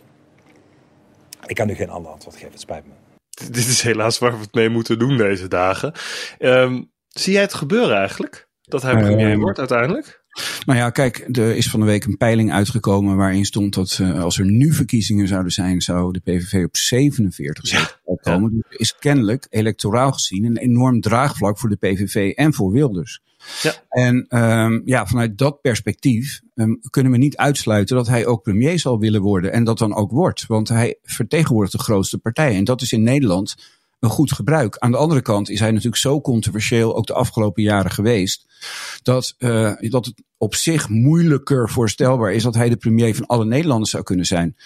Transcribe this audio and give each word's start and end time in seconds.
Ik 1.47 1.57
kan 1.57 1.71
u 1.71 1.75
geen 1.75 1.91
ander 1.91 2.13
antwoord 2.13 2.35
geven, 2.37 2.51
het 2.51 2.61
spijt 2.61 2.85
me. 2.85 2.93
Dit 3.53 3.67
is 3.67 3.83
helaas 3.83 4.19
waar 4.19 4.33
we 4.33 4.41
het 4.41 4.55
mee 4.55 4.69
moeten 4.69 4.99
doen 4.99 5.17
deze 5.17 5.49
dagen. 5.49 5.93
Um, 6.39 6.91
zie 7.09 7.33
jij 7.33 7.43
het 7.43 7.55
gebeuren 7.55 7.97
eigenlijk? 7.97 8.49
Dat 8.63 8.83
hij 8.83 8.97
premier 8.97 9.33
uh, 9.33 9.39
wordt 9.39 9.59
uiteindelijk? 9.59 10.25
Nou 10.67 10.79
ja, 10.79 10.91
kijk, 10.91 11.29
er 11.33 11.57
is 11.57 11.71
van 11.71 11.81
de 11.81 11.87
week 11.87 12.05
een 12.05 12.17
peiling 12.17 12.53
uitgekomen 12.53 13.17
waarin 13.17 13.45
stond 13.45 13.75
dat 13.75 13.99
uh, 14.01 14.23
als 14.23 14.39
er 14.39 14.45
nu 14.45 14.73
verkiezingen 14.73 15.29
zouden 15.29 15.53
zijn, 15.53 15.81
zou 15.81 16.13
de 16.13 16.21
PVV 16.21 16.65
op 16.65 16.77
47 16.77 17.67
zetels 17.67 17.91
ja, 17.91 18.01
Ja. 18.23 18.39
Dus 18.39 18.51
er 18.71 18.81
is 18.81 18.97
kennelijk 18.99 19.47
electoraal 19.51 20.13
gezien 20.13 20.45
een 20.45 20.57
enorm 20.57 21.01
draagvlak 21.01 21.59
voor 21.59 21.69
de 21.69 21.77
PVV 21.77 22.33
en 22.35 22.55
voor 22.55 22.73
Wilders. 22.73 23.21
Ja. 23.63 23.73
En 23.89 24.27
um, 24.39 24.83
ja, 24.85 25.07
vanuit 25.07 25.39
dat 25.39 25.61
perspectief 25.61 26.41
um, 26.55 26.81
kunnen 26.91 27.13
we 27.13 27.19
niet 27.19 27.37
uitsluiten 27.37 27.97
dat 27.97 28.07
hij 28.07 28.27
ook 28.27 28.43
premier 28.43 28.79
zal 28.79 28.99
willen 28.99 29.23
worden 29.23 29.53
en 29.53 29.65
dat 29.65 29.79
dan 29.79 29.95
ook 29.95 30.11
wordt. 30.11 30.47
Want 30.47 30.69
hij 30.69 30.99
vertegenwoordigt 31.03 31.77
de 31.77 31.83
grootste 31.83 32.19
partij 32.19 32.57
en 32.57 32.65
dat 32.65 32.83
is 32.83 32.93
in 32.93 33.03
Nederland 33.03 33.55
een 34.01 34.11
goed 34.11 34.33
gebruik. 34.33 34.79
Aan 34.79 34.91
de 34.91 34.97
andere 34.97 35.23
kant 35.23 35.51
is 35.51 35.61
hij 35.61 35.71
natuurlijk 35.71 35.97
zo 35.97 36.21
controversieel 36.21 36.97
ook 36.97 37.07
de 37.07 37.15
afgelopen 37.15 37.63
jaren 37.63 37.91
geweest. 37.91 38.47
Dat, 39.03 39.35
uh, 39.39 39.73
dat 39.81 40.07
het 40.07 40.23
op 40.39 40.55
zich 40.55 40.89
moeilijker 40.89 41.71
voorstelbaar 41.71 42.33
is 42.33 42.43
dat 42.43 42.55
hij 42.55 42.69
de 42.69 42.77
premier 42.77 43.15
van 43.15 43.27
alle 43.27 43.45
Nederlanders 43.45 43.91
zou 43.91 44.03
kunnen 44.03 44.27
zijn. 44.27 44.57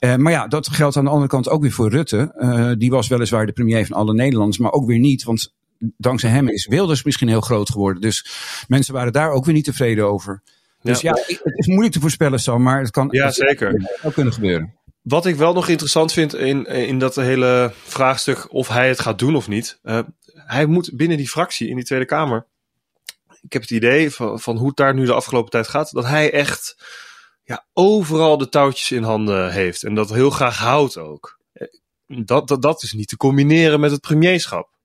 Uh, 0.00 0.16
maar 0.16 0.32
ja, 0.32 0.46
dat 0.46 0.68
geldt 0.68 0.96
aan 0.96 1.04
de 1.04 1.10
andere 1.10 1.28
kant 1.28 1.48
ook 1.48 1.62
weer 1.62 1.72
voor 1.72 1.90
Rutte. 1.90 2.34
Uh, 2.38 2.72
die 2.78 2.90
was 2.90 3.08
weliswaar 3.08 3.46
de 3.46 3.52
premier 3.52 3.86
van 3.86 3.96
alle 3.96 4.14
Nederlanders, 4.14 4.58
maar 4.58 4.72
ook 4.72 4.86
weer 4.86 4.98
niet. 4.98 5.24
Want 5.24 5.54
dankzij 5.78 6.30
hem 6.30 6.48
is 6.48 6.66
Wilders 6.66 7.02
misschien 7.02 7.28
heel 7.28 7.40
groot 7.40 7.70
geworden. 7.70 8.02
Dus 8.02 8.26
mensen 8.68 8.94
waren 8.94 9.12
daar 9.12 9.30
ook 9.30 9.44
weer 9.44 9.54
niet 9.54 9.64
tevreden 9.64 10.06
over. 10.06 10.42
Dus 10.82 11.00
ja, 11.00 11.16
ja 11.26 11.36
het 11.42 11.58
is 11.58 11.66
moeilijk 11.66 11.92
te 11.92 12.00
voorspellen, 12.00 12.40
Sam, 12.40 12.62
maar 12.62 12.80
het 12.80 12.90
kan 12.90 13.08
ja, 13.10 13.30
zeker. 13.30 13.98
ook 14.02 14.14
kunnen 14.14 14.32
gebeuren. 14.32 14.74
Wat 15.02 15.26
ik 15.26 15.36
wel 15.36 15.52
nog 15.52 15.68
interessant 15.68 16.12
vind 16.12 16.34
in, 16.34 16.66
in 16.66 16.98
dat 16.98 17.14
hele 17.14 17.72
vraagstuk 17.84 18.52
of 18.52 18.68
hij 18.68 18.88
het 18.88 19.00
gaat 19.00 19.18
doen 19.18 19.36
of 19.36 19.48
niet. 19.48 19.78
Uh, 19.84 19.98
hij 20.34 20.66
moet 20.66 20.90
binnen 20.94 21.16
die 21.16 21.28
fractie 21.28 21.68
in 21.68 21.76
die 21.76 21.84
Tweede 21.84 22.04
Kamer. 22.04 22.46
Ik 23.40 23.52
heb 23.52 23.62
het 23.62 23.70
idee 23.70 24.10
van, 24.10 24.40
van 24.40 24.56
hoe 24.56 24.66
het 24.66 24.76
daar 24.76 24.94
nu 24.94 25.04
de 25.04 25.12
afgelopen 25.12 25.50
tijd 25.50 25.68
gaat. 25.68 25.90
Dat 25.92 26.04
hij 26.04 26.32
echt 26.32 26.76
ja, 27.44 27.66
overal 27.72 28.38
de 28.38 28.48
touwtjes 28.48 28.90
in 28.90 29.02
handen 29.02 29.52
heeft. 29.52 29.82
En 29.82 29.94
dat 29.94 30.10
heel 30.10 30.30
graag 30.30 30.58
houdt 30.58 30.96
ook. 30.96 31.40
Dat, 32.06 32.48
dat, 32.48 32.62
dat 32.62 32.82
is 32.82 32.92
niet 32.92 33.08
te 33.08 33.16
combineren 33.16 33.80
met 33.80 33.90
het 33.90 34.00
premierschap. 34.00 34.76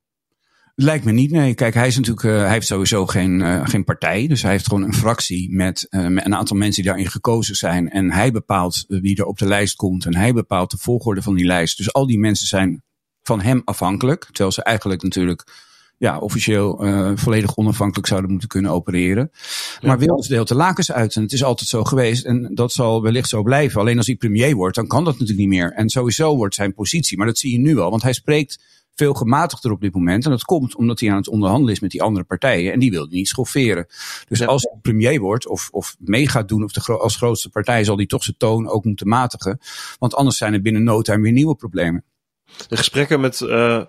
Lijkt 0.75 1.05
me 1.05 1.12
niet, 1.12 1.31
nee. 1.31 1.53
Kijk, 1.53 1.74
hij 1.74 1.88
is 1.88 1.95
natuurlijk, 1.95 2.25
uh, 2.25 2.38
hij 2.38 2.51
heeft 2.51 2.67
sowieso 2.67 3.05
geen, 3.05 3.39
uh, 3.39 3.67
geen 3.67 3.83
partij. 3.83 4.27
Dus 4.27 4.41
hij 4.41 4.51
heeft 4.51 4.67
gewoon 4.67 4.83
een 4.83 4.93
fractie 4.93 5.55
met, 5.55 5.88
met 5.89 6.25
een 6.25 6.36
aantal 6.36 6.57
mensen 6.57 6.81
die 6.81 6.91
daarin 6.91 7.12
gekozen 7.12 7.55
zijn. 7.55 7.89
En 7.89 8.12
hij 8.12 8.31
bepaalt 8.31 8.86
wie 8.88 9.17
er 9.17 9.25
op 9.25 9.38
de 9.38 9.48
lijst 9.48 9.75
komt. 9.75 10.05
En 10.05 10.15
hij 10.15 10.33
bepaalt 10.33 10.72
de 10.72 10.77
volgorde 10.77 11.22
van 11.22 11.36
die 11.36 11.45
lijst. 11.45 11.77
Dus 11.77 11.93
al 11.93 12.07
die 12.07 12.19
mensen 12.19 12.48
zijn 12.48 12.83
van 13.22 13.41
hem 13.41 13.62
afhankelijk. 13.65 14.25
Terwijl 14.25 14.51
ze 14.51 14.63
eigenlijk 14.63 15.01
natuurlijk 15.01 15.43
ja, 16.03 16.19
officieel 16.19 16.86
volledig 17.15 17.55
onafhankelijk 17.55 18.07
zouden 18.07 18.31
moeten 18.31 18.50
kunnen 18.50 18.72
opereren. 18.72 19.31
Ja. 19.79 19.88
Maar 19.88 20.00
Wilders 20.00 20.27
deelt 20.27 20.48
de 20.48 20.55
lakens 20.55 20.91
uit. 20.91 21.15
En 21.15 21.22
het 21.22 21.33
is 21.33 21.43
altijd 21.43 21.69
zo 21.69 21.83
geweest. 21.83 22.25
En 22.25 22.51
dat 22.53 22.72
zal 22.72 23.01
wellicht 23.01 23.29
zo 23.29 23.43
blijven. 23.43 23.79
Alleen 23.79 23.98
als 23.98 24.07
hij 24.07 24.15
premier 24.15 24.55
wordt, 24.55 24.75
dan 24.75 24.88
kan 24.88 25.03
dat 25.03 25.13
natuurlijk 25.13 25.39
niet 25.39 25.60
meer. 25.60 25.72
En 25.72 25.89
sowieso 25.89 26.36
wordt 26.36 26.55
zijn 26.55 26.74
positie. 26.74 27.17
Maar 27.17 27.27
dat 27.27 27.38
zie 27.38 27.51
je 27.51 27.60
nu 27.60 27.77
al. 27.79 27.89
Want 27.89 28.01
hij 28.01 28.13
spreekt 28.13 28.63
veel 28.95 29.13
gematigder 29.13 29.72
op 29.72 29.81
dit 29.81 29.93
moment. 29.93 30.25
En 30.25 30.31
dat 30.31 30.43
komt 30.43 30.75
omdat 30.75 31.00
hij 31.00 31.10
aan 31.10 31.17
het 31.17 31.27
onderhandelen 31.27 31.74
is 31.74 31.79
met 31.79 31.91
die 31.91 32.01
andere 32.01 32.25
partijen. 32.25 32.74
En 32.74 32.79
die 32.79 32.91
wil 32.91 33.07
hij 33.07 33.17
niet 33.17 33.27
schofferen. 33.27 33.86
Dus 34.27 34.39
ja. 34.39 34.45
als 34.45 34.63
hij 34.63 34.79
premier 34.81 35.19
wordt 35.19 35.48
of, 35.48 35.69
of 35.72 35.95
mee 36.00 36.27
gaat 36.27 36.48
doen 36.48 36.63
of 36.63 36.72
de, 36.72 36.98
als 36.98 37.15
grootste 37.15 37.50
partij, 37.50 37.83
zal 37.83 37.95
hij 37.95 38.05
toch 38.05 38.24
zijn 38.24 38.38
toon 38.38 38.67
ook 38.67 38.83
moeten 38.83 39.07
matigen. 39.07 39.60
Want 40.00 40.15
anders 40.15 40.38
zijn 40.38 40.53
er 40.53 40.62
binnen 40.62 40.83
no 40.83 41.01
time 41.01 41.22
weer 41.22 41.31
nieuwe 41.31 41.55
problemen. 41.55 42.03
De 42.67 42.77
gesprekken 42.77 43.19
met 43.19 43.39
uh, 43.39 43.81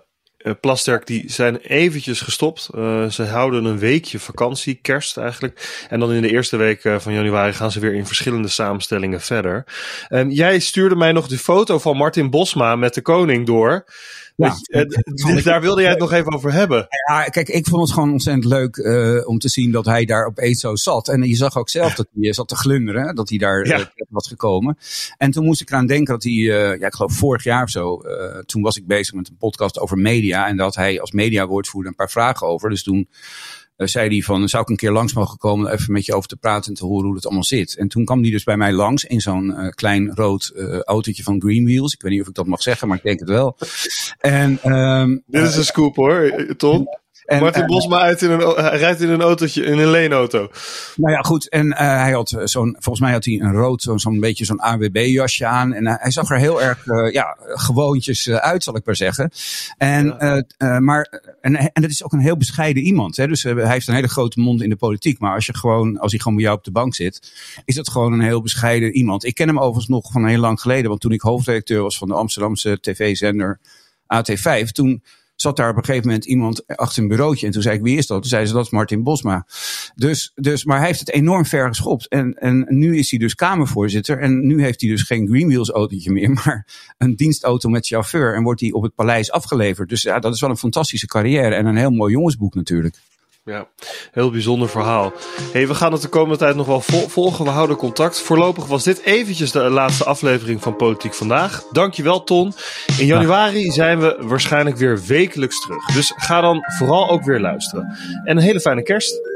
Plasterk 0.51 1.07
die 1.07 1.23
zijn 1.27 1.57
eventjes 1.57 2.21
gestopt. 2.21 2.69
Uh, 2.75 3.09
ze 3.09 3.23
houden 3.23 3.65
een 3.65 3.79
weekje 3.79 4.19
vakantie, 4.19 4.79
kerst 4.81 5.17
eigenlijk. 5.17 5.85
En 5.89 5.99
dan 5.99 6.11
in 6.11 6.21
de 6.21 6.31
eerste 6.31 6.57
week 6.57 6.83
uh, 6.83 6.99
van 6.99 7.13
januari 7.13 7.53
gaan 7.53 7.71
ze 7.71 7.79
weer 7.79 7.93
in 7.93 8.05
verschillende 8.05 8.47
samenstellingen 8.47 9.21
verder. 9.21 9.65
Um, 10.09 10.29
jij 10.29 10.59
stuurde 10.59 10.95
mij 10.95 11.11
nog 11.11 11.27
de 11.27 11.37
foto 11.37 11.79
van 11.79 11.97
Martin 11.97 12.29
Bosma 12.29 12.75
met 12.75 12.93
de 12.93 13.01
koning 13.01 13.45
door. 13.45 13.85
Ja, 14.35 14.55
uh, 14.67 15.43
daar 15.43 15.61
wilde 15.61 15.81
jij 15.81 15.89
het 15.89 15.99
nog 15.99 16.11
even 16.11 16.33
over 16.33 16.53
hebben. 16.53 16.87
Ja, 17.09 17.23
kijk, 17.23 17.49
ik 17.49 17.67
vond 17.67 17.81
het 17.81 17.91
gewoon 17.91 18.11
ontzettend 18.11 18.45
leuk 18.45 18.77
uh, 18.77 19.27
om 19.27 19.39
te 19.39 19.49
zien 19.49 19.71
dat 19.71 19.85
hij 19.85 20.05
daar 20.05 20.25
opeens 20.25 20.59
zo 20.59 20.75
zat. 20.75 21.07
En 21.07 21.23
je 21.23 21.35
zag 21.35 21.57
ook 21.57 21.69
zelf 21.69 21.93
dat 21.93 22.07
hij 22.13 22.33
zat 22.33 22.47
te 22.47 22.55
glunderen, 22.55 23.15
dat 23.15 23.29
hij 23.29 23.37
daar 23.37 23.67
ja. 23.67 23.79
uh, 23.79 23.85
was 24.09 24.27
gekomen. 24.27 24.77
En 25.17 25.31
toen 25.31 25.45
moest 25.45 25.61
ik 25.61 25.69
eraan 25.69 25.85
denken 25.85 26.13
dat 26.13 26.23
hij, 26.23 26.33
ja, 26.33 26.73
ik 26.73 26.93
geloof 26.93 27.13
vorig 27.13 27.43
jaar 27.43 27.63
of 27.63 27.69
zo, 27.69 28.01
toen 28.45 28.61
was 28.61 28.77
ik 28.77 28.87
bezig 28.87 29.13
met 29.13 29.29
een 29.29 29.37
podcast 29.37 29.79
over 29.79 29.97
media. 29.97 30.47
En 30.47 30.57
dat 30.57 30.75
hij 30.75 31.01
als 31.01 31.11
mediawoordvoerder 31.11 31.91
een 31.91 31.97
paar 31.97 32.11
vragen 32.11 32.47
over. 32.47 32.69
Dus 32.69 32.83
toen 32.83 33.07
zei 33.75 34.09
hij 34.09 34.21
van, 34.21 34.49
zou 34.49 34.63
ik 34.63 34.69
een 34.69 34.75
keer 34.75 34.91
langs 34.91 35.13
mogen 35.13 35.37
komen 35.37 35.71
even 35.71 35.93
met 35.93 36.05
je 36.05 36.13
over 36.13 36.29
te 36.29 36.37
praten 36.37 36.69
en 36.69 36.77
te 36.77 36.85
horen 36.85 37.05
hoe 37.05 37.15
het 37.15 37.25
allemaal 37.25 37.43
zit. 37.43 37.75
En 37.77 37.87
toen 37.87 38.05
kwam 38.05 38.21
hij 38.21 38.31
dus 38.31 38.43
bij 38.43 38.57
mij 38.57 38.73
langs 38.73 39.03
in 39.03 39.21
zo'n 39.21 39.45
uh, 39.45 39.69
klein 39.69 40.11
rood 40.13 40.51
uh, 40.55 40.79
autootje 40.79 41.23
van 41.23 41.41
Greenwheels. 41.41 41.93
Ik 41.93 42.01
weet 42.01 42.11
niet 42.11 42.21
of 42.21 42.27
ik 42.27 42.33
dat 42.33 42.45
mag 42.45 42.61
zeggen, 42.61 42.87
maar 42.87 42.97
ik 42.97 43.03
denk 43.03 43.19
het 43.19 43.29
wel. 43.29 43.57
En, 44.19 44.73
um, 44.73 45.23
Dit 45.25 45.43
is 45.43 45.55
een 45.55 45.65
scoop 45.65 45.95
hoor, 45.95 46.53
Tom. 46.57 46.87
En, 47.25 47.39
Martin 47.39 47.65
Bosma 47.65 47.99
uit 47.99 48.21
in 48.21 48.31
een, 48.31 48.39
hij 48.39 48.77
rijdt 48.77 49.01
in 49.01 49.09
een 49.09 49.21
autootje, 49.21 49.63
in 49.63 49.79
een 49.79 49.89
leenauto. 49.89 50.49
Nou 50.95 51.13
ja, 51.13 51.21
goed. 51.21 51.49
En 51.49 51.65
uh, 51.67 51.77
hij 51.77 52.11
had 52.11 52.35
zo'n, 52.43 52.75
volgens 52.79 52.99
mij 52.99 53.11
had 53.11 53.25
hij 53.25 53.39
een 53.39 53.51
rood, 53.51 53.87
zo'n 53.95 54.19
beetje 54.19 54.45
zo'n 54.45 54.61
AWB-jasje 54.61 55.45
aan. 55.45 55.73
En 55.73 55.87
hij 55.87 56.11
zag 56.11 56.29
er 56.29 56.37
heel 56.37 56.61
erg, 56.61 56.85
uh, 56.85 57.11
ja, 57.11 57.37
gewoontjes 57.39 58.29
uit, 58.29 58.63
zal 58.63 58.75
ik 58.75 58.85
maar 58.85 58.95
zeggen. 58.95 59.31
En, 59.77 60.15
ja. 60.57 60.79
maar, 60.79 61.21
en, 61.41 61.55
en 61.55 61.81
het 61.81 61.91
is 61.91 62.03
ook 62.03 62.13
een 62.13 62.19
heel 62.19 62.37
bescheiden 62.37 62.83
iemand. 62.83 63.17
Hè? 63.17 63.27
Dus 63.27 63.43
hij 63.43 63.69
heeft 63.69 63.87
een 63.87 63.93
hele 63.95 64.07
grote 64.07 64.39
mond 64.39 64.61
in 64.61 64.69
de 64.69 64.75
politiek. 64.75 65.19
Maar 65.19 65.33
als, 65.33 65.45
je 65.45 65.57
gewoon, 65.57 65.99
als 65.99 66.11
hij 66.11 66.19
gewoon 66.19 66.35
bij 66.35 66.45
jou 66.45 66.57
op 66.57 66.63
de 66.63 66.71
bank 66.71 66.95
zit, 66.95 67.31
is 67.65 67.75
dat 67.75 67.89
gewoon 67.89 68.13
een 68.13 68.21
heel 68.21 68.41
bescheiden 68.41 68.91
iemand. 68.91 69.25
Ik 69.25 69.35
ken 69.35 69.47
hem 69.47 69.59
overigens 69.59 69.87
nog 69.87 70.11
van 70.11 70.27
heel 70.27 70.39
lang 70.39 70.61
geleden. 70.61 70.89
Want 70.89 71.01
toen 71.01 71.11
ik 71.11 71.21
hoofdredacteur 71.21 71.81
was 71.81 71.97
van 71.97 72.07
de 72.07 72.13
Amsterdamse 72.13 72.77
tv-zender 72.81 73.59
AT5, 74.03 74.71
toen 74.71 75.03
zat 75.35 75.57
daar 75.57 75.69
op 75.69 75.77
een 75.77 75.85
gegeven 75.85 76.07
moment 76.07 76.25
iemand 76.25 76.67
achter 76.67 77.03
een 77.03 77.09
bureautje. 77.09 77.45
En 77.45 77.51
toen 77.51 77.61
zei 77.61 77.75
ik, 77.75 77.83
wie 77.83 77.97
is 77.97 78.07
dat? 78.07 78.21
Toen 78.21 78.29
zei 78.29 78.45
ze, 78.45 78.53
dat 78.53 78.65
is 78.65 78.71
Martin 78.71 79.03
Bosma. 79.03 79.47
Dus, 79.95 80.31
dus, 80.35 80.65
maar 80.65 80.77
hij 80.77 80.87
heeft 80.87 80.99
het 80.99 81.11
enorm 81.11 81.45
ver 81.45 81.67
geschopt. 81.67 82.07
En, 82.07 82.33
en 82.33 82.65
nu 82.69 82.97
is 82.97 83.09
hij 83.09 83.19
dus 83.19 83.35
Kamervoorzitter. 83.35 84.19
En 84.19 84.47
nu 84.47 84.61
heeft 84.61 84.81
hij 84.81 84.89
dus 84.89 85.01
geen 85.01 85.27
Greenwheels 85.27 85.69
autootje 85.69 86.11
meer, 86.11 86.29
maar 86.45 86.67
een 86.97 87.15
dienstauto 87.15 87.69
met 87.69 87.87
chauffeur. 87.87 88.35
En 88.35 88.43
wordt 88.43 88.61
hij 88.61 88.71
op 88.71 88.83
het 88.83 88.95
paleis 88.95 89.31
afgeleverd. 89.31 89.89
Dus 89.89 90.01
ja, 90.01 90.19
dat 90.19 90.33
is 90.33 90.41
wel 90.41 90.49
een 90.49 90.57
fantastische 90.57 91.07
carrière. 91.07 91.55
En 91.55 91.65
een 91.65 91.77
heel 91.77 91.91
mooi 91.91 92.11
jongensboek 92.11 92.55
natuurlijk. 92.55 92.97
Ja, 93.45 93.67
heel 94.11 94.31
bijzonder 94.31 94.69
verhaal. 94.69 95.13
Hey, 95.53 95.67
we 95.67 95.75
gaan 95.75 95.91
het 95.91 96.01
de 96.01 96.07
komende 96.07 96.37
tijd 96.37 96.55
nog 96.55 96.65
wel 96.67 96.81
volgen. 97.07 97.45
We 97.45 97.51
houden 97.51 97.75
contact. 97.75 98.19
Voorlopig 98.19 98.65
was 98.65 98.83
dit 98.83 99.01
eventjes 99.01 99.51
de 99.51 99.59
laatste 99.59 100.03
aflevering 100.03 100.61
van 100.61 100.75
Politiek 100.75 101.13
Vandaag. 101.13 101.63
Dankjewel, 101.71 102.23
Ton. 102.23 102.53
In 102.99 103.05
januari 103.05 103.71
zijn 103.71 103.99
we 103.99 104.17
waarschijnlijk 104.19 104.77
weer 104.77 105.05
wekelijks 105.07 105.61
terug. 105.61 105.85
Dus 105.85 106.13
ga 106.15 106.41
dan 106.41 106.63
vooral 106.77 107.09
ook 107.09 107.23
weer 107.23 107.39
luisteren. 107.39 107.97
En 108.23 108.37
een 108.37 108.43
hele 108.43 108.59
fijne 108.59 108.83
kerst. 108.83 109.34